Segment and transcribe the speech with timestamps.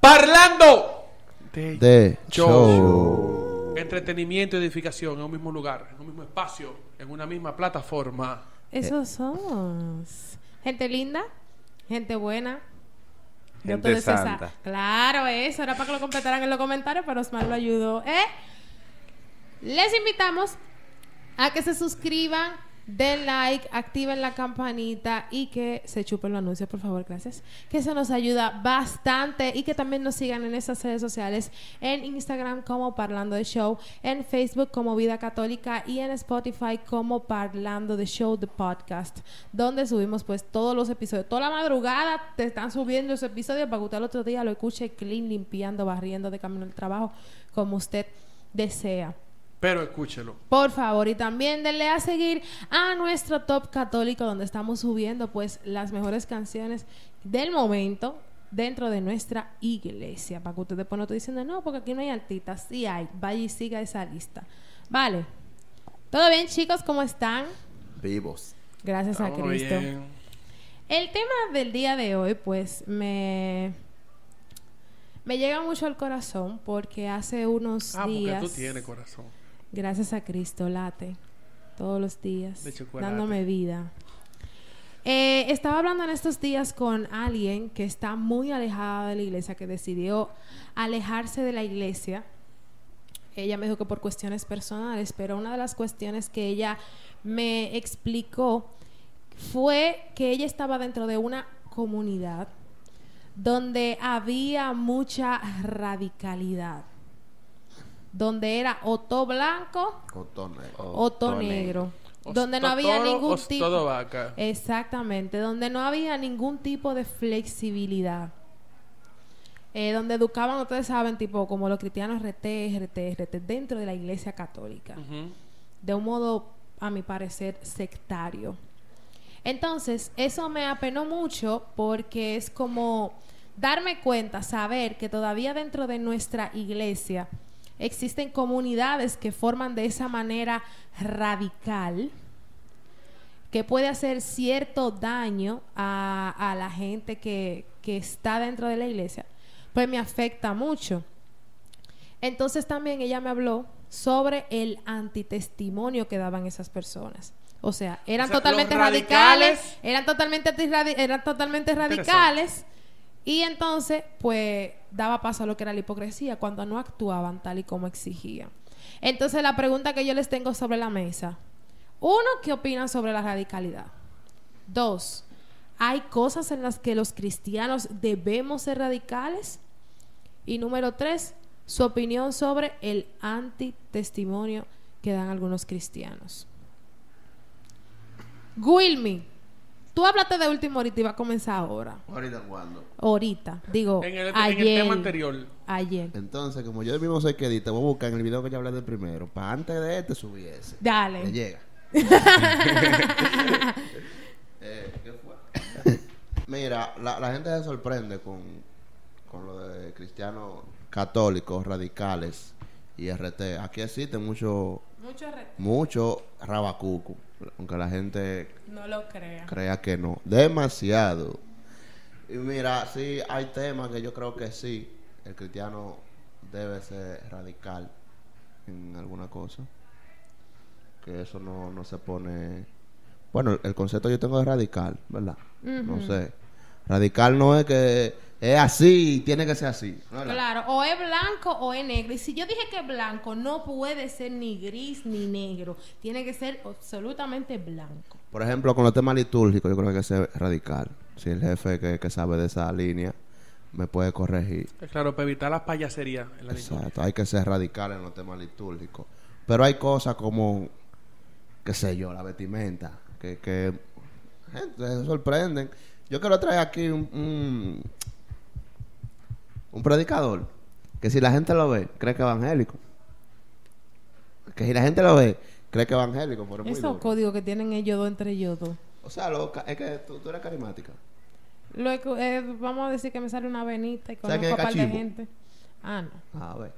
[0.00, 1.06] Parlando
[1.52, 2.48] de, De show.
[2.48, 3.74] show.
[3.76, 8.42] Entretenimiento y edificación en un mismo lugar, en un mismo espacio, en una misma plataforma.
[8.70, 10.36] Eso somos.
[10.64, 11.22] Gente linda,
[11.88, 12.60] gente buena.
[13.64, 14.52] Gente esa- santa.
[14.62, 18.02] Claro, eso era para que lo completaran en los comentarios, pero Osmar lo ayudó.
[18.04, 18.24] ¿eh?
[19.62, 20.54] Les invitamos
[21.36, 22.52] a que se suscriban,
[22.86, 27.42] den like, activen la campanita y que se chupen los anuncios, por favor, gracias.
[27.68, 31.50] Que eso nos ayuda bastante y que también nos sigan en esas redes sociales,
[31.80, 37.20] en Instagram como Parlando de Show, en Facebook como Vida Católica y en Spotify como
[37.20, 39.20] Parlando de Show, the podcast,
[39.52, 41.28] donde subimos pues todos los episodios.
[41.28, 44.50] Toda la madrugada te están subiendo esos episodios para que usted el otro día lo
[44.50, 47.12] escuche clean, limpiando, barriendo de camino al trabajo,
[47.54, 48.06] como usted
[48.52, 49.14] desea.
[49.62, 50.34] Pero escúchelo.
[50.48, 55.60] Por favor, y también denle a seguir a nuestro Top Católico, donde estamos subiendo pues
[55.64, 56.84] las mejores canciones
[57.22, 58.18] del momento
[58.50, 60.40] dentro de nuestra iglesia.
[60.42, 62.66] Para que usted después no esté diciendo, no, porque aquí no hay artistas.
[62.68, 63.08] Sí hay.
[63.20, 64.42] Vaya y siga esa lista.
[64.90, 65.24] Vale.
[66.10, 66.82] ¿Todo bien, chicos?
[66.82, 67.44] ¿Cómo están?
[68.02, 68.56] Vivos.
[68.82, 69.78] Gracias a Cristo.
[69.78, 70.02] bien.
[70.88, 73.74] El tema del día de hoy, pues, me...
[75.24, 78.42] Me llega mucho al corazón porque hace unos Ah, porque días...
[78.42, 79.24] tú tienes corazón.
[79.72, 81.16] Gracias a Cristo, late
[81.78, 83.90] todos los días, dándome vida.
[85.02, 89.54] Eh, estaba hablando en estos días con alguien que está muy alejada de la iglesia,
[89.54, 90.28] que decidió
[90.74, 92.22] alejarse de la iglesia.
[93.34, 96.78] Ella me dijo que por cuestiones personales, pero una de las cuestiones que ella
[97.24, 98.66] me explicó
[99.52, 102.48] fue que ella estaba dentro de una comunidad
[103.34, 106.84] donde había mucha radicalidad
[108.12, 110.02] donde era o todo blanco
[110.76, 111.92] o todo negro,
[112.24, 114.34] O donde no había ningún tipo todo vaca.
[114.36, 118.30] exactamente, donde no había ningún tipo de flexibilidad,
[119.74, 122.44] Eh, donde educaban ustedes saben tipo como los cristianos RT,
[122.78, 124.94] RT, RT dentro de la Iglesia Católica,
[125.80, 126.44] de un modo
[126.78, 128.54] a mi parecer sectario.
[129.44, 133.14] Entonces eso me apenó mucho porque es como
[133.56, 137.28] darme cuenta, saber que todavía dentro de nuestra iglesia
[137.78, 140.62] existen comunidades que forman de esa manera
[141.00, 142.10] radical
[143.50, 148.86] que puede hacer cierto daño a, a la gente que, que está dentro de la
[148.86, 149.26] iglesia,
[149.74, 151.04] pues me afecta mucho.
[152.22, 157.34] Entonces también ella me habló sobre el antitestimonio que daban esas personas.
[157.60, 160.54] O sea, eran O sea, totalmente radicales, radicales- eran totalmente
[161.02, 162.64] eran totalmente radicales
[163.24, 167.58] y entonces pues daba paso a lo que era la hipocresía cuando no actuaban tal
[167.58, 168.50] y como exigían.
[169.00, 171.38] Entonces la pregunta que yo les tengo sobre la mesa,
[172.00, 173.86] uno, ¿qué opinan sobre la radicalidad?
[174.66, 175.24] Dos,
[175.78, 179.60] ¿hay cosas en las que los cristianos debemos ser radicales?
[180.44, 181.34] Y número tres,
[181.66, 184.66] su opinión sobre el antitestimonio
[185.00, 186.46] que dan algunos cristianos.
[188.56, 189.24] Wilmy,
[189.94, 191.96] tú hablaste de último ahorita y va a comenzar ahora.
[192.08, 192.84] ¿Ahorita cuándo?
[192.98, 194.66] Ahorita, digo, En el, en ayer.
[194.66, 195.46] el tema anterior.
[195.66, 196.10] Ayer.
[196.14, 198.58] Entonces, como yo mismo soy que edita, voy a buscar en el video que yo
[198.58, 199.26] hablé del primero.
[199.26, 200.76] Para antes de este subí ese.
[200.80, 201.32] Me Dale.
[201.32, 201.60] llega.
[204.64, 205.98] Eh, ¿Qué fue?
[206.46, 208.38] Mira, la, la gente se sorprende con,
[209.30, 212.54] con lo de cristianos católicos, radicales
[212.96, 213.58] y RT.
[213.60, 217.16] Aquí existen muchos Mucho re- mucho rabacucu,
[217.58, 219.46] aunque la gente No lo crea.
[219.46, 220.20] crea que no.
[220.24, 221.38] Demasiado.
[222.28, 224.88] Y mira, sí, hay temas que yo creo que sí,
[225.24, 225.96] el cristiano
[226.52, 227.90] debe ser radical
[228.66, 229.62] en alguna cosa.
[231.04, 232.64] Que eso no, no se pone...
[233.32, 235.36] Bueno, el concepto yo tengo de radical, ¿verdad?
[235.62, 236.32] No sé.
[236.88, 239.96] Radical no es que es así y tiene que ser así.
[240.10, 242.12] Claro, o es blanco o es negro.
[242.12, 245.76] Y si yo dije que es blanco, no puede ser ni gris ni negro.
[246.00, 248.18] Tiene que ser absolutamente blanco.
[248.32, 250.88] Por ejemplo, con los temas litúrgicos, yo creo que hay que ser radical.
[251.16, 253.14] Si el jefe que, que sabe de esa línea
[253.72, 254.68] me puede corregir.
[254.80, 256.78] Eh, Claro, para evitar las payaserías en la liturgia.
[256.78, 259.06] Exacto, hay que ser radical en los temas litúrgicos.
[259.46, 260.68] Pero hay cosas como,
[261.64, 263.72] qué sé yo, la vestimenta, que, que
[264.52, 265.70] gente se sorprenden.
[266.12, 267.82] Yo quiero traer aquí un, un,
[269.72, 270.46] un predicador
[271.00, 272.74] que si la gente lo ve, cree que es evangélico.
[274.54, 275.38] Que si la gente lo ve,
[275.70, 278.76] cree que es evangélico, pero es Esos códigos que tienen ellos dos entre ellos dos.
[279.02, 280.92] O sea, lo es que tú, tú eres carismática.
[281.76, 284.56] Luego, eh, vamos a decir que me sale una venita y ¿Sabes conozco quién a
[284.56, 285.28] es par de gente.
[285.82, 286.02] Ah,
[286.34, 286.44] no.
[286.44, 286.72] A ver.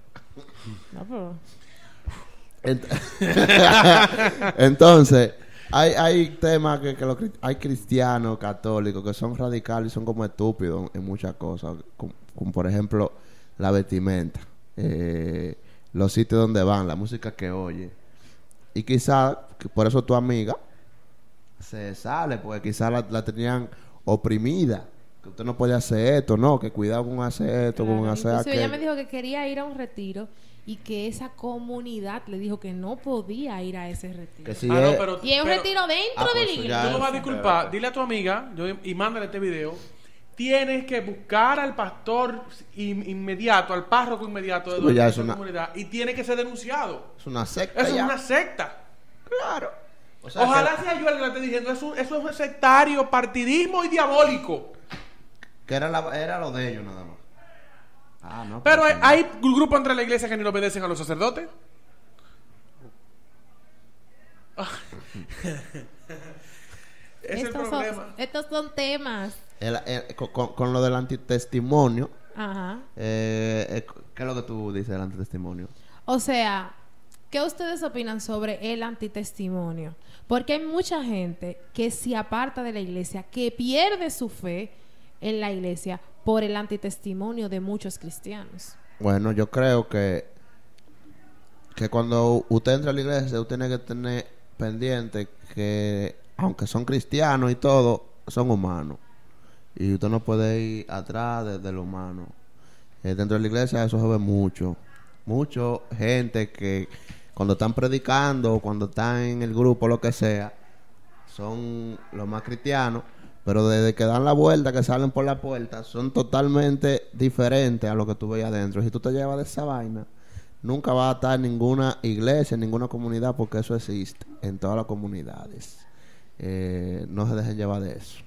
[0.93, 1.35] No, pero...
[2.63, 5.35] Ent- Entonces,
[5.77, 10.25] hay, hay temas que, que los hay cristianos, católicos, que son radicales y son como
[10.25, 11.75] estúpidos en muchas cosas.
[11.97, 13.11] Como, por ejemplo,
[13.59, 14.39] la vestimenta,
[14.77, 15.59] eh,
[15.93, 17.91] los sitios donde van, la música que oye.
[18.73, 19.37] Y quizás,
[19.75, 20.57] por eso tu amiga
[21.59, 23.69] se sale, porque quizás la, la tenían
[24.05, 24.85] oprimida.
[25.25, 28.31] Que usted no puede hacer esto, no, que cuidado con hacer esto, con Claro, hacer
[28.33, 28.71] Inclusive ella aquello.
[28.79, 30.29] me dijo que quería ir a un retiro
[30.67, 34.45] y que esa comunidad le dijo que no podía ir a ese retiro.
[34.45, 36.43] Que si Ah, no, pero- y es un pero- retiro dentro Ah, de pues la
[36.43, 36.83] eso iglesia.
[36.85, 39.75] Tú me vas a disculpar, dile a tu amiga yo- y mándale este video.
[40.37, 42.43] Tienes que buscar al pastor
[42.75, 46.13] in- inmediato, al párroco inmediato de Sí, pues ya la es una- comunidad y tiene
[46.15, 47.15] que ser denunciado.
[47.19, 47.81] es una secta.
[47.83, 48.83] Eso es una secta.
[49.29, 49.71] Claro.
[50.23, 51.71] O sea, Ojalá que- sea yo el que le esté diciendo.
[51.71, 54.73] Eso, eso es un sectario, partidismo y diabólico.
[55.67, 57.17] Que era, la- era lo de ellos nada más.
[58.23, 58.63] Ah, no.
[58.63, 61.49] Pero hay, hay grupos entre la iglesia que ni le obedecen a los sacerdotes.
[67.23, 67.95] es el estos, problema.
[67.95, 69.35] son, estos son temas.
[69.61, 72.81] El- el- con, con- con lo del antitestimonio, Ajá.
[72.97, 75.69] eh, eh, ¿qué es lo que tú dices del antitestimonio?
[76.05, 76.75] O sea,
[77.31, 79.95] ¿qué ustedes opinan sobre el antitestimonio?
[80.27, 84.73] Porque hay mucha gente que se aparta de la iglesia, que pierde su fe
[85.25, 88.77] en la iglesia por el antitestimonio de muchos cristianos.
[89.01, 90.33] Bueno, yo creo que
[91.75, 94.27] que cuando usted entra a la iglesia, usted tiene que tener
[94.57, 98.99] pendiente que, aunque son cristianos y todo, son humanos.
[99.75, 102.29] Y usted no puede ir atrás de, lo humano.
[103.03, 104.77] Eh, dentro de la iglesia eso se ve mucho.
[105.27, 106.89] Mucho gente que
[107.35, 110.55] cuando están predicando o cuando están en el grupo, lo que sea,
[111.27, 113.03] son los más cristianos,
[113.45, 117.95] pero desde que dan la vuelta, que salen por la puerta, son totalmente diferentes a
[117.95, 118.83] lo que tú veías adentro.
[118.83, 120.07] Si tú te llevas de esa vaina,
[120.63, 124.77] nunca va a estar en ninguna iglesia, en ninguna comunidad, porque eso existe en todas
[124.77, 125.79] las comunidades.
[126.39, 128.25] Eh, no se dejen llevar de eso.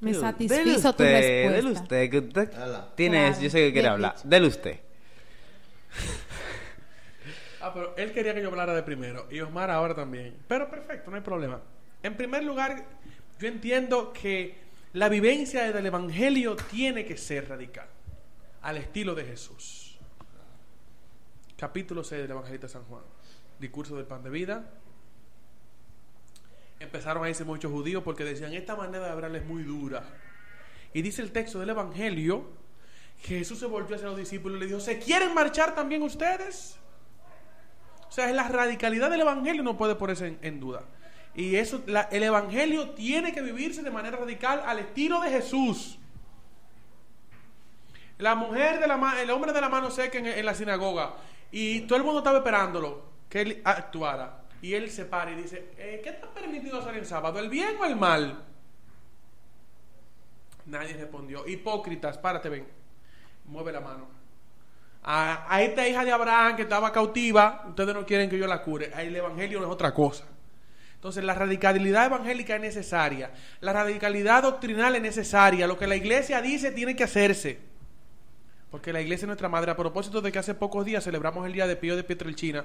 [0.00, 1.56] Me satisfizo tu usted, respuesta.
[1.56, 2.50] Dele usted, que usted
[2.94, 4.14] tiene Claro, eso, yo sé que quiere hablar.
[4.24, 4.80] Dele usted.
[7.58, 9.26] Ah, pero él quería que yo hablara de primero.
[9.28, 10.36] Y Osmar ahora también.
[10.46, 11.58] Pero perfecto, no hay problema.
[12.00, 12.84] En primer lugar,
[13.38, 14.58] yo entiendo que
[14.92, 17.88] la vivencia del Evangelio tiene que ser radical.
[18.62, 19.98] Al estilo de Jesús.
[21.56, 23.02] Capítulo 6 del Evangelista de San Juan.
[23.58, 24.70] Discurso del pan de vida.
[26.80, 30.04] Empezaron a irse muchos judíos porque decían, esta manera de hablar es muy dura.
[30.92, 32.66] Y dice el texto del Evangelio
[33.22, 36.76] Jesús se volvió hacia los discípulos y le dijo, ¿se quieren marchar también ustedes?
[38.08, 40.84] O sea, la radicalidad del evangelio no puede ponerse en duda.
[41.36, 45.98] Y eso, el evangelio tiene que vivirse de manera radical al estilo de Jesús.
[48.16, 51.16] La mujer de la el hombre de la mano seca en, en la sinagoga
[51.52, 54.44] y todo el mundo estaba esperándolo que él actuara.
[54.62, 57.38] Y él se para y dice, eh, ¿qué está permitido hacer el sábado?
[57.38, 58.42] ¿El bien o el mal?
[60.64, 61.46] Nadie respondió.
[61.46, 62.66] Hipócritas, párate, ven.
[63.44, 64.08] Mueve la mano.
[65.02, 68.62] A, a esta hija de Abraham que estaba cautiva, ustedes no quieren que yo la
[68.62, 68.90] cure.
[68.96, 70.24] El evangelio no es otra cosa.
[71.06, 73.30] Entonces, la radicalidad evangélica es necesaria.
[73.60, 75.68] La radicalidad doctrinal es necesaria.
[75.68, 77.60] Lo que la iglesia dice tiene que hacerse.
[78.72, 79.70] Porque la iglesia es nuestra madre.
[79.70, 82.64] A propósito de que hace pocos días celebramos el día de Pío de Pietrelcina.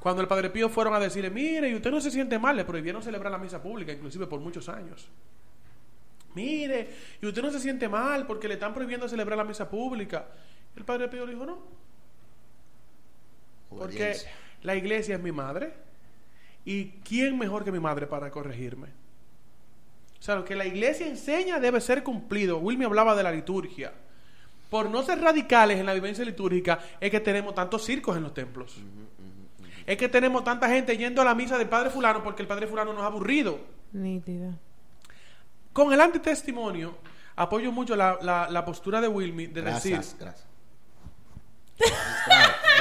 [0.00, 2.64] Cuando el Padre Pío fueron a decirle, mire, y usted no se siente mal, le
[2.64, 5.08] prohibieron celebrar la misa pública, inclusive por muchos años.
[6.34, 6.88] Mire,
[7.22, 10.26] y usted no se siente mal porque le están prohibiendo celebrar la misa pública.
[10.74, 11.62] El Padre Pío le dijo, no,
[13.70, 14.16] porque
[14.62, 15.85] la iglesia es mi madre.
[16.66, 18.88] ¿Y quién mejor que mi madre para corregirme?
[20.18, 22.58] O sea, lo que la iglesia enseña debe ser cumplido.
[22.58, 23.92] Wilmy hablaba de la liturgia.
[24.68, 28.34] Por no ser radicales en la vivencia litúrgica, es que tenemos tantos circos en los
[28.34, 28.76] templos.
[29.86, 32.66] Es que tenemos tanta gente yendo a la misa del Padre Fulano porque el Padre
[32.66, 33.60] Fulano nos ha aburrido.
[33.92, 34.50] Nítida.
[35.72, 36.96] Con el antitestimonio,
[37.36, 40.46] apoyo mucho la, la- la postura de Wilmy de Gracias, decir, gracias.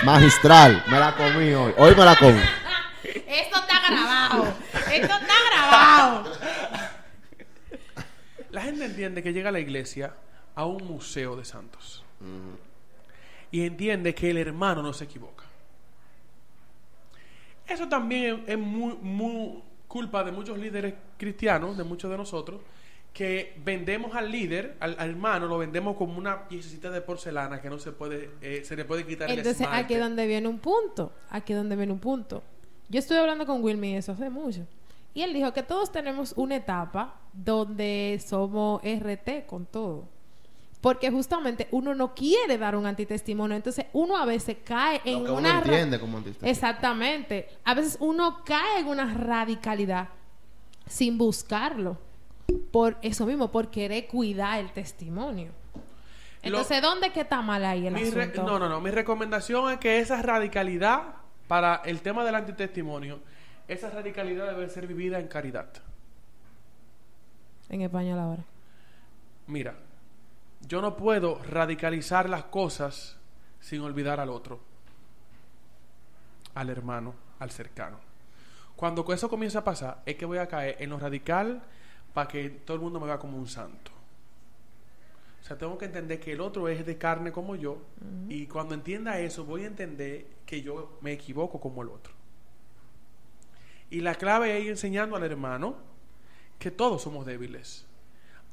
[0.04, 1.74] Magistral, me la comí hoy.
[1.77, 2.39] Hoy me la comí.
[3.27, 3.55] Esto
[3.89, 4.54] grabado.
[4.94, 6.32] Esto está grabado.
[8.51, 10.13] La gente entiende que llega a la iglesia
[10.56, 12.04] a un museo de santos.
[13.51, 15.44] Y entiende que el hermano no se equivoca.
[17.68, 22.62] Eso también es, muy, muy culpa de muchos líderes cristianos, de muchos de nosotros,
[23.13, 27.70] que vendemos al líder, al, al hermano, lo vendemos como una piececita de porcelana que
[27.70, 29.84] no se puede, eh, se le puede quitar el Entonces, esmalte.
[29.86, 31.13] aquí es donde viene un punto.
[31.30, 32.44] Aquí es donde viene un punto.
[32.89, 34.62] Yo estuve hablando con Wilmy de eso hace mucho.
[35.13, 40.04] Y él dijo que todos tenemos una etapa donde somos RT con todo.
[40.82, 43.56] Porque justamente uno no quiere dar un antitestimonio.
[43.58, 45.58] Entonces, uno a veces cae en Lo que uno una...
[45.60, 46.51] entiende como antitestimonio.
[46.51, 47.50] Exactamente.
[47.63, 50.10] A veces uno cae en una radicalidad
[50.88, 51.98] sin buscarlo.
[52.72, 55.51] Por eso mismo, por querer cuidar el testimonio.
[56.44, 58.44] Lo- Entonces, ¿dónde que está mal ahí el Mi re- asunto?
[58.44, 58.80] no, no, no.
[58.80, 61.15] Mi recomendación es que esa radicalidad
[61.48, 63.20] para el tema del antitestimonio,
[63.68, 65.68] esa radicalidad debe ser vivida en caridad.
[67.70, 68.44] En español ahora.
[69.48, 69.75] Mira,
[70.62, 73.18] yo no puedo radicalizar las cosas
[73.60, 74.60] sin olvidar al otro,
[76.54, 78.00] al hermano, al cercano.
[78.75, 81.62] Cuando eso comienza a pasar, es que voy a caer en lo radical
[82.14, 83.92] para que todo el mundo me vea como un santo.
[85.46, 87.78] O sea, tengo que entender que el otro es de carne como yo
[88.28, 92.12] y cuando entienda eso voy a entender que yo me equivoco como el otro.
[93.92, 95.75] Y la clave es ir enseñando al hermano
[96.58, 97.86] que todos somos débiles.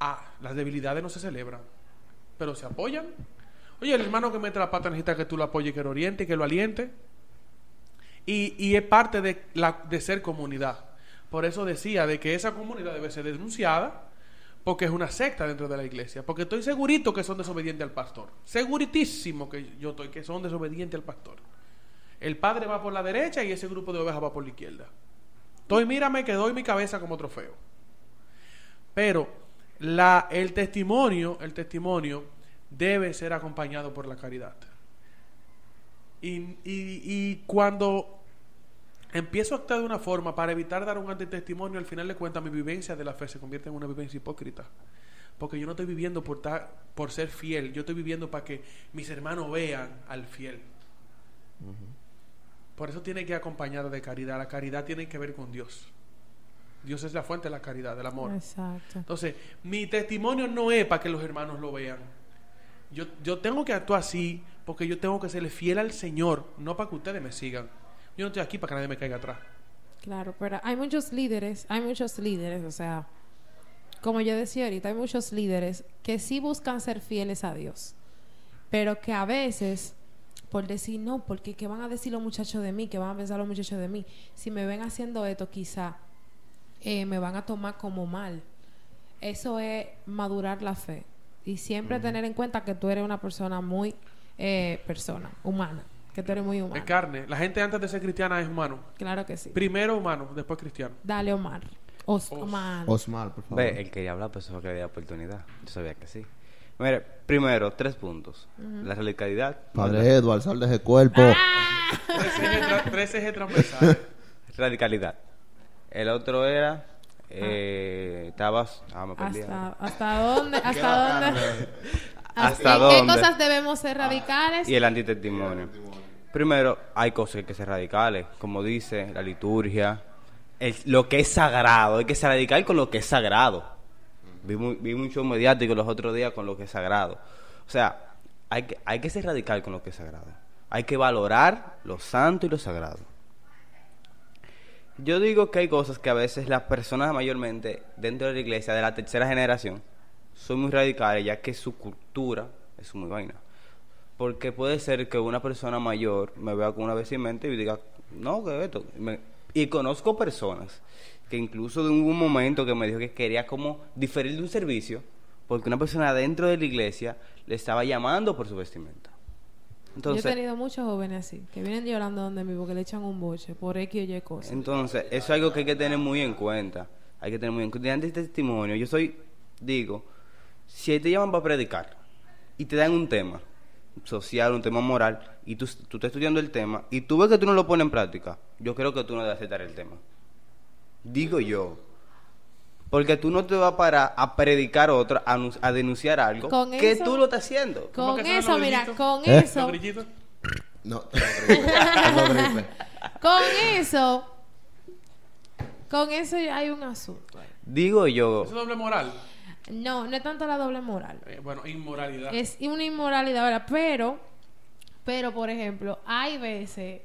[0.01, 1.63] Ah, las debilidades no se celebran,
[2.37, 3.07] pero se apoyan.
[3.81, 6.27] Oye, el hermano que mete la pata necesita que tú lo apoyes, que lo oriente,
[6.27, 6.91] que lo aliente.
[8.27, 10.85] Y, y es parte de, la, de ser comunidad.
[11.31, 14.12] Por eso decía de que esa comunidad debe ser denunciada
[14.65, 16.25] porque es una secta dentro de la iglesia.
[16.25, 18.29] Porque estoy segurito que son desobedientes al pastor.
[18.45, 21.37] Seguritísimo que yo estoy que son desobedientes al pastor.
[22.21, 24.87] El padre va por la derecha y ese grupo de ovejas va por la izquierda.
[25.59, 27.55] Estoy, mírame que doy mi cabeza como trofeo.
[28.95, 29.29] Pero
[29.81, 32.25] la, el testimonio, el testimonio
[32.71, 34.55] debe ser acompañado por la caridad.
[36.21, 36.31] Y,
[36.65, 38.22] y- y cuando
[39.13, 42.43] empiezo a actuar de una forma para evitar dar un antitestimonio, al final de cuentas
[42.43, 44.65] mi vivencia de la fe se convierte en una vivencia hipócrita.
[45.39, 48.63] Porque yo no estoy viviendo por, ta- por ser fiel, yo estoy viviendo para que
[48.93, 50.61] mis hermanos vean al fiel.
[52.77, 54.39] Por eso tiene que acompañar de caridad.
[54.39, 55.87] La caridad tiene que ver con Dios.
[56.85, 58.33] Dios es la fuente de la caridad, del amor.
[58.33, 58.99] Exacto.
[58.99, 61.99] Entonces, mi testimonio no es para que los hermanos lo vean.
[62.91, 66.77] Yo, yo tengo que actuar así porque yo tengo que serle fiel al Señor, no
[66.77, 67.69] para que ustedes me sigan.
[68.17, 69.39] Yo no estoy aquí para que nadie me caiga atrás.
[70.03, 73.07] Claro, pero hay muchos líderes, hay muchos líderes, o sea,
[74.01, 77.95] como yo decía ahorita, hay muchos líderes que sí buscan ser fieles a Dios,
[78.69, 79.95] pero que a veces,
[80.51, 83.17] por decir no, porque qué van a decir los muchachos de mí, qué van a
[83.17, 84.05] pensar los muchachos de mí,
[84.35, 85.97] si me ven haciendo esto, quizá
[86.81, 88.43] eh, me van a tomar como mal.
[89.21, 91.05] Eso es madurar la fe
[91.45, 93.95] y siempre tener en cuenta que tú eres una persona muy
[94.37, 96.85] eh, persona, humana, que tú eres muy Es humana.
[96.85, 97.25] carne.
[97.29, 98.79] La gente antes de ser cristiana es humano.
[98.97, 99.51] Claro que sí.
[99.51, 100.95] Primero humano, después cristiano.
[101.03, 101.63] Dale, Omar.
[102.05, 102.85] Os- Omar.
[102.89, 103.57] Osmar, por favor.
[103.65, 105.41] Ve, él quería hablar, pues eso fue que le di oportunidad.
[105.65, 106.25] Yo sabía que sí.
[106.79, 108.49] Mire, primero, tres puntos.
[108.59, 109.57] La radicalidad.
[109.73, 111.21] Padre Edward, sal de ese cuerpo.
[111.23, 111.97] Ah.
[112.07, 113.99] Tres ejes, tres ejes transversales.
[114.57, 115.15] Radicalidad.
[115.91, 116.87] El otro era.
[117.31, 118.83] Eh, estabas.
[118.95, 119.41] Ah, me perdí.
[119.41, 120.57] ¿Hasta, hasta dónde?
[120.59, 121.41] ¿Hasta dónde?
[122.35, 123.01] ¿Hasta ¿En dónde?
[123.01, 124.69] qué cosas debemos ser radicales?
[124.69, 125.69] Y el antitestimonio.
[126.33, 130.03] Primero, hay cosas que hay que ser radicales, como dice la liturgia,
[130.59, 133.65] el- lo que es sagrado, hay que ser radical con lo que es sagrado.
[134.45, 137.19] Vi, mu- vi mucho mediático los otros días con lo que es sagrado.
[137.67, 138.15] O sea,
[138.49, 140.27] hay que, hay que ser radical con lo que es sagrado.
[140.71, 142.99] Hay que valorar lo santo y lo sagrado.
[144.99, 148.75] Yo digo que hay cosas que a veces las personas mayormente dentro de la iglesia
[148.75, 149.83] de la tercera generación
[150.35, 152.47] son muy radicales ya que su cultura
[152.79, 153.35] es muy vaina.
[154.23, 157.81] Porque puede ser que una persona mayor me vea con una vestimenta y diga,
[158.21, 158.85] no, que esto.
[158.97, 159.19] Y me-
[159.53, 160.81] Y conozco personas
[161.29, 165.03] que incluso de un momento que me dijo que quería como diferir de un servicio
[165.49, 167.17] porque una persona dentro de la iglesia
[167.49, 169.11] le estaba llamando por su vestimenta.
[169.97, 173.03] Entonces, Yo he tenido muchos jóvenes así, que vienen llorando donde mí porque le echan
[173.03, 174.53] un boche por X o Y cosas.
[174.53, 176.87] Entonces, eso es algo que hay que tener muy en cuenta.
[177.19, 177.93] Hay que tener muy en cuenta.
[177.93, 179.17] Ante este testimonio, yo soy,
[179.61, 180.05] digo,
[180.69, 181.97] si te llaman para predicar
[182.57, 183.41] y te dan un tema
[184.05, 187.39] social, un tema moral, y tú, tú estás estudiando el tema y tú ves que
[187.39, 189.97] tú no lo pones en práctica, yo creo que tú no debes aceptar el tema.
[191.05, 191.79] Digo yo.
[192.91, 196.91] Porque tú no te vas para a predicar otro, a, a denunciar algo Con que
[196.93, 197.91] eso- tú lo estás haciendo.
[197.95, 199.39] ¿Cómo Con eso, mira, con ¿Eh?
[199.39, 199.71] eso.
[200.85, 201.03] No,
[203.21, 203.43] con
[203.75, 204.25] eso,
[205.91, 207.39] con eso hay un asunto.
[207.65, 208.43] Digo yo.
[208.45, 209.13] Eso es doble moral.
[209.71, 211.21] No, no es tanto la doble moral.
[211.27, 212.35] Eh, bueno, inmoralidad.
[212.35, 213.67] Es una inmoralidad, ¿verdad?
[213.69, 214.19] Pero,
[215.05, 217.03] pero, por ejemplo, hay veces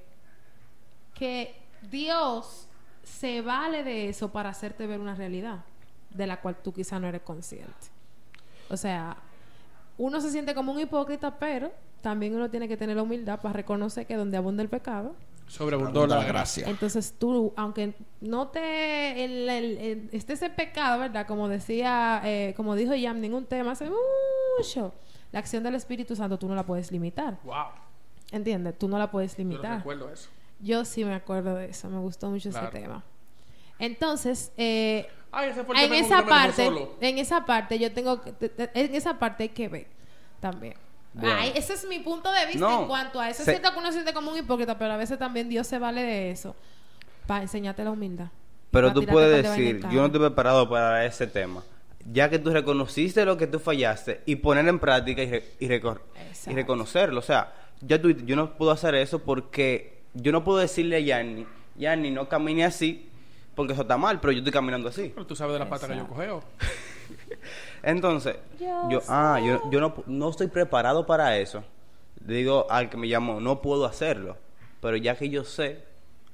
[1.13, 1.55] que
[1.89, 2.67] Dios
[3.03, 5.63] se vale de eso para hacerte ver una realidad
[6.09, 7.73] de la cual tú quizá no eres consciente.
[8.69, 9.17] O sea,
[9.97, 11.71] uno se siente como un hipócrita, pero
[12.01, 15.15] también uno tiene que tener la humildad para reconocer que donde abunda el pecado,
[15.47, 16.67] Sobreabundó la gracia.
[16.67, 21.25] entonces tú, aunque no te el, el- el- estés en pecado, ¿verdad?
[21.25, 23.89] Como decía, eh, como dijo Yam, ningún tema hace
[24.57, 24.93] mucho.
[25.31, 27.37] La acción del Espíritu Santo tú no la puedes limitar.
[27.43, 27.67] Wow.
[28.31, 28.77] ¿Entiendes?
[28.77, 29.77] Tú no la puedes Yo limitar.
[29.77, 30.29] recuerdo eso.
[30.59, 31.89] Yo sí me acuerdo de eso.
[31.89, 32.67] Me gustó mucho Claro.
[32.67, 33.03] ese tema.
[33.79, 36.95] Entonces, eh, Ay, ese fue el que en esa parte, solo.
[36.99, 39.87] en esa parte yo tengo en esa parte hay que ver
[40.39, 40.73] también.
[41.19, 41.35] Bueno.
[41.39, 43.43] Ay, ese es mi punto de vista No, en cuanto a eso.
[43.43, 46.01] se- cierto que uno siente como un hipócrita, pero a veces también Dios se vale
[46.03, 46.55] de eso
[47.25, 48.27] para enseñarte la humildad.
[48.71, 51.63] Pero tú puedes decir, yo no estoy preparado para ese tema.
[52.11, 55.67] Ya que tú reconociste lo que tú fallaste y poner en práctica y, re- y,
[55.67, 56.01] recor-
[56.45, 57.19] y reconocerlo.
[57.19, 60.99] O sea, ya tú, yo no puedo hacer eso porque yo no puedo decirle a
[60.99, 61.45] Yanni,
[61.75, 63.09] Yanni, no camine así
[63.55, 65.11] porque eso está mal, pero yo estoy caminando así.
[65.13, 66.43] Pero tú sabes de la pata que yo cogeo.
[67.83, 71.63] Entonces, Yo yo, ah, yo, yo no, no estoy preparado para eso.
[72.19, 74.37] Digo al que me llamó, no puedo hacerlo.
[74.81, 75.83] Pero ya que yo sé,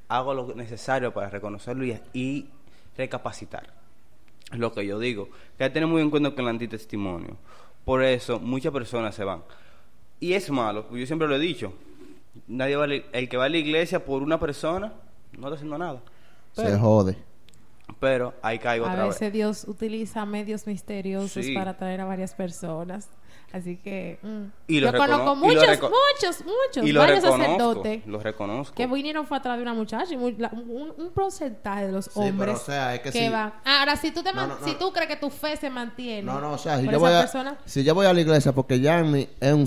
[0.08, 2.50] hago lo necesario para reconocerlo y, y
[2.98, 3.68] recapacitar.
[4.52, 5.30] Es lo que yo digo.
[5.58, 7.38] Que hay que tener muy en cuenta con el antitestimonio.
[7.86, 9.44] Por eso, muchas personas se van.
[10.20, 11.74] Y es malo, yo siempre lo he dicho.
[12.48, 14.94] Nadie va a la- el que va a la iglesia por una persona
[15.38, 16.02] no está haciendo nada.
[16.54, 17.18] Se jode.
[18.04, 19.32] Pero ahí caigo A otra veces vez.
[19.34, 21.54] Dios utiliza medios misteriosos Sí.
[21.56, 23.08] para atraer a varias personas.
[23.54, 24.44] Así que mm.
[24.68, 27.46] Y lo yo conozco recono- y lo muchos, reco- muchos, muchos, Y lo varios reconozco.
[27.54, 28.76] sacerdotes Lo reconozco.
[28.76, 32.10] que vinieron fue atrás de una muchacha y muy- la- un, un porcentaje de los
[32.10, 33.54] pero, hombres o sea, es que si- van.
[33.64, 36.24] Ahora, si tú, te man- No, no, si tú crees que tu fe se mantiene
[36.24, 38.14] No, no, o sea, si por yo, esa voy a, persona, si yo voy a
[38.14, 39.64] la iglesia porque Yanni es un,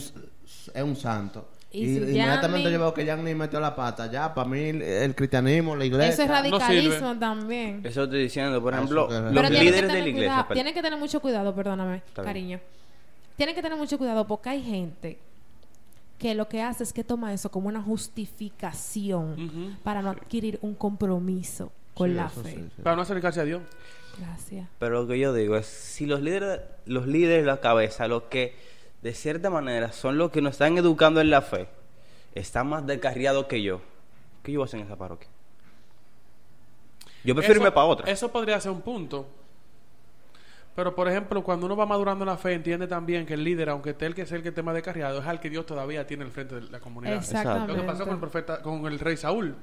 [0.75, 1.49] es un santo.
[1.79, 4.11] Y inmediatamente yo veo que Yanni metió la pata.
[4.11, 6.13] Ya, para mí, el, cristianismo, la iglesia.
[6.13, 7.81] eso es radicalismo también.
[7.85, 10.15] Eso estoy diciendo, por ejemplo, los Pero líderes de la iglesia.
[10.29, 12.27] cuidado, tienen que tener mucho cuidado, perdóname, Está bien.
[12.33, 12.61] cariño.
[13.37, 15.19] Tienen que tener mucho cuidado porque hay gente
[16.19, 20.75] que lo que hace es que toma eso como una justificación para no adquirir un
[20.75, 22.51] compromiso con Sí, la fe.
[22.51, 22.83] sí, sí.
[22.83, 23.63] Para no acercarse a Dios.
[24.19, 24.67] Gracias.
[24.79, 28.25] Pero lo que yo digo es, si los líderes, los líderes de la cabeza, los
[28.25, 28.55] que
[29.07, 31.69] de cierta manera son los que nos están educando en la fe,
[32.35, 33.81] están más descarriados que yo,
[34.43, 35.29] ¿qué yo voy a hacer en esa parroquia?
[37.23, 38.11] Yo prefiero irme Eso- para otra.
[38.11, 39.29] Eso podría ser un punto.
[40.75, 43.69] Pero, por ejemplo, cuando uno va madurando en la fe, entiende también que el líder,
[43.69, 46.05] aunque esté el que sea el que esté más descarriado, es al que Dios todavía
[46.05, 47.15] tiene al frente de la comunidad.
[47.15, 47.75] Exactamente.
[47.75, 49.55] Lo que pasó con el profeta, con el rey Saúl.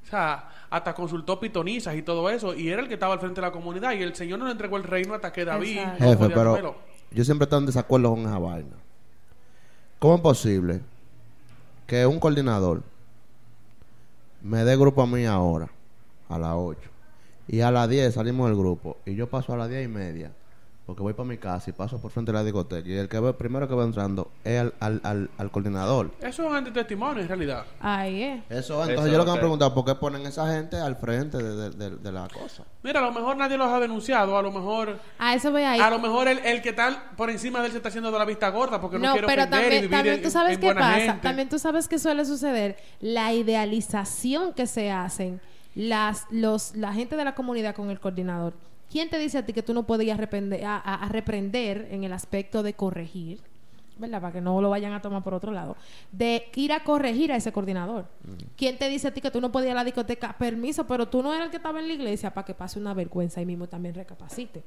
[0.00, 3.40] O sea, hasta consultó pitonizas y todo eso, y era el que estaba al frente
[3.40, 6.28] de la comunidad, y el Señor no le entregó el reino hasta que David Jefe,
[6.30, 6.93] pero.
[7.14, 8.76] Yo siempre estoy en desacuerdo con esa vaina.
[9.98, 10.80] ¿Cómo es posible
[11.86, 12.82] que un coordinador
[14.42, 15.70] me dé grupo a mí ahora,
[16.28, 16.80] a las 8,
[17.48, 20.32] y a las 10 salimos del grupo, y yo paso a las 10 y media,
[20.86, 23.18] porque voy para mi casa y paso por frente de la discoteca, y el que
[23.18, 26.10] ve, primero que va entrando es al, al, al, al coordinador?
[26.20, 27.64] Eso es un antitestimonio, en realidad.
[27.80, 28.42] Ahí es.
[28.50, 30.96] Eso, entonces Eso, yo lo que me he preguntado, ¿por qué ponen esa gente al
[30.96, 32.64] frente de, de- de- de la cosa?
[32.82, 34.98] Mira, a lo mejor nadie los ha denunciado, a lo mejor...
[35.18, 35.82] A eso voy a ir.
[35.82, 38.18] A lo mejor el, el que está por encima de él se está haciendo de
[38.18, 40.54] la vista gorda porque no, No, quiere pero ofender y también, vivir también tú sabes
[40.56, 41.00] en qué buena pasa.
[41.00, 41.20] gente.
[41.22, 42.76] También tú sabes que suele suceder.
[43.00, 45.40] La idealización que se hacen
[45.74, 48.52] las, los, la gente de la comunidad con el coordinador.
[48.90, 52.04] ¿Quién te dice a ti que tú no podías reprender, a, a- a reprender en
[52.04, 53.40] el aspecto de corregir?
[53.96, 54.20] ¿Verdad?
[54.20, 55.76] Para que no lo vayan a tomar por otro lado.
[56.10, 58.06] De ir a corregir a ese coordinador.
[58.56, 60.36] ¿Quién te dice a ti que tú no podías ir a la discoteca?
[60.36, 62.92] Permiso, pero tú no eras el que estaba en la iglesia para que pase una
[62.92, 64.62] vergüenza y mismo también recapacite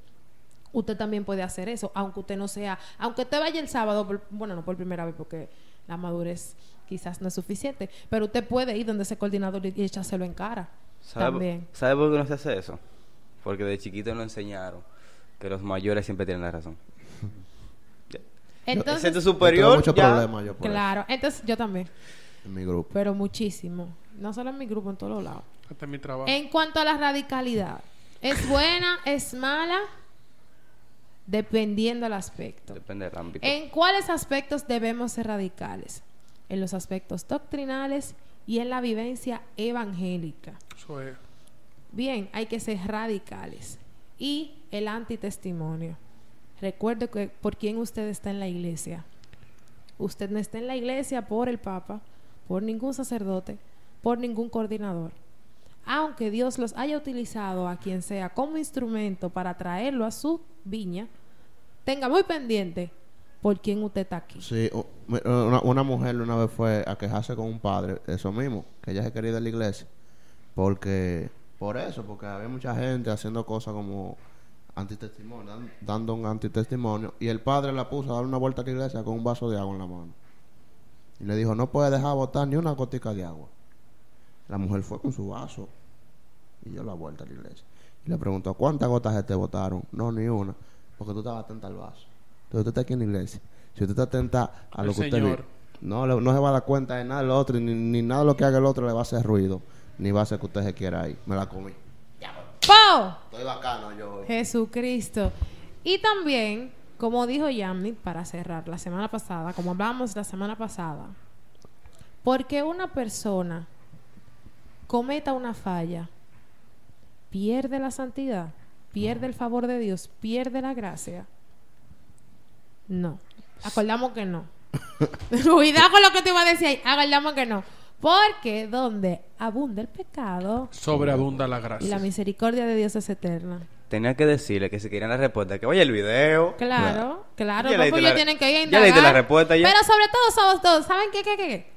[0.74, 4.22] usted también puede hacer eso, aunque usted no sea, aunque usted vaya el sábado, por-
[4.30, 5.50] bueno, no por primera vez porque
[5.88, 6.56] la madurez
[6.88, 10.34] quizás no es suficiente, pero usted puede ir donde ese coordinador y y echárselo en
[10.34, 10.70] cara.
[11.02, 11.68] ¿Sabe, También.
[11.72, 12.78] ¿Sabe por qué no se hace eso?
[13.44, 14.82] Porque de chiquito nos enseñaron
[15.40, 16.78] que los mayores siempre tienen la razón.
[18.66, 20.28] Entonces, Ese es tu Yo ya.
[20.28, 21.88] por claro, entonces yo también,
[22.44, 22.90] en mi grupo.
[22.92, 25.44] pero muchísimo, no solo en mi grupo, en todos los lados.
[25.70, 26.30] Este es mi trabajo.
[26.30, 27.80] En cuanto a la radicalidad,
[28.22, 29.80] ¿es buena, es mala?
[31.26, 32.74] Dependiendo del aspecto.
[32.74, 33.46] Depende del ámbito.
[33.46, 36.04] ¿En cuáles aspectos debemos ser radicales?
[36.50, 40.54] En los aspectos doctrinales y en la vivencia evangélica.
[40.78, 41.16] Eso es.
[41.98, 43.80] Bien, hay que ser radicales.
[44.20, 45.98] Y el antitestimonio.
[46.62, 49.04] Recuerde que por quién usted está en la iglesia.
[49.98, 52.02] Usted no está en la iglesia por el Papa,
[52.48, 53.58] por ningún sacerdote,
[54.04, 55.12] por ningún coordinador.
[55.88, 61.08] Aunque Dios los haya utilizado a quien sea como instrumento para traerlo a su viña,
[61.84, 62.92] tenga muy pendiente
[63.42, 64.40] por quién usted está aquí.
[64.40, 64.70] Sí,
[65.08, 68.92] mi- una, una mujer una vez fue a quejarse con un padre, eso mismo, que
[68.92, 69.88] ella se quería ir de la iglesia.
[70.54, 71.30] Porque,
[71.60, 74.16] por eso, porque había mucha gente haciendo cosas como
[74.76, 78.66] antitestimonio, dan- dando un antitestimonio, y el padre la puso a dar una vuelta a
[78.66, 80.14] la iglesia con un vaso de agua en la mano.
[81.20, 83.48] Y le dijo, no puede dejar botar ni una gotica de agua.
[84.50, 85.68] La mujer fue con su vaso
[86.64, 87.66] y dio la vuelta a la iglesia.
[88.06, 89.84] Y le preguntó, ¿cuántas gotas te botaron?
[89.92, 90.54] No, ni una,
[90.98, 92.06] porque tú estabas atenta al vaso.
[92.46, 93.42] Entonces usted está aquí en la iglesia.
[93.74, 95.38] Si usted está atenta a lo que usted Señor.
[95.40, 95.44] ve,
[95.82, 98.28] no, no se va a dar cuenta de nada del otro, ni, ni nada de
[98.28, 99.62] lo que haga el otro le va a hacer ruido,
[99.98, 101.18] ni va a hacer que usted se quiera ir.
[101.26, 101.72] Me la comí.
[102.68, 103.16] ¡Po!
[103.32, 104.24] Estoy bacano yo.
[104.28, 105.32] Jesucristo.
[105.84, 111.08] Y también, como dijo Yamnit, para cerrar la semana pasada, como hablábamos la semana pasada,
[112.24, 113.66] porque una persona
[114.86, 116.10] cometa una falla,
[117.30, 118.50] pierde la santidad,
[118.92, 121.26] pierde el favor de Dios, pierde la gracia.
[122.90, 123.18] No.
[123.64, 124.46] Acordamos que no.
[125.30, 126.82] Cuidado con lo que te iba a decir ahí.
[126.84, 127.64] Acordamos que no.
[128.00, 132.00] Porque donde abunda el pecado Sobreabunda la y la gracia.
[132.00, 133.62] misericordia de Dios es eterna.
[133.90, 136.56] Tenía que decirle que si querían la respuesta, que vaya el video.
[136.58, 138.82] Claro, claro, Ya pues la- ellos tienen que ir a ya indagar.
[138.84, 139.68] leíste la respuesta ya.
[139.68, 141.48] Pero sobre todo somos todos, ¿saben qué, qué, qué?
[141.48, 141.68] qué?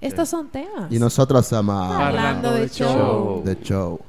[0.00, 0.90] Estos son temas.
[0.92, 3.42] Y nosotros somos Hablando de show.
[3.44, 4.00] de show.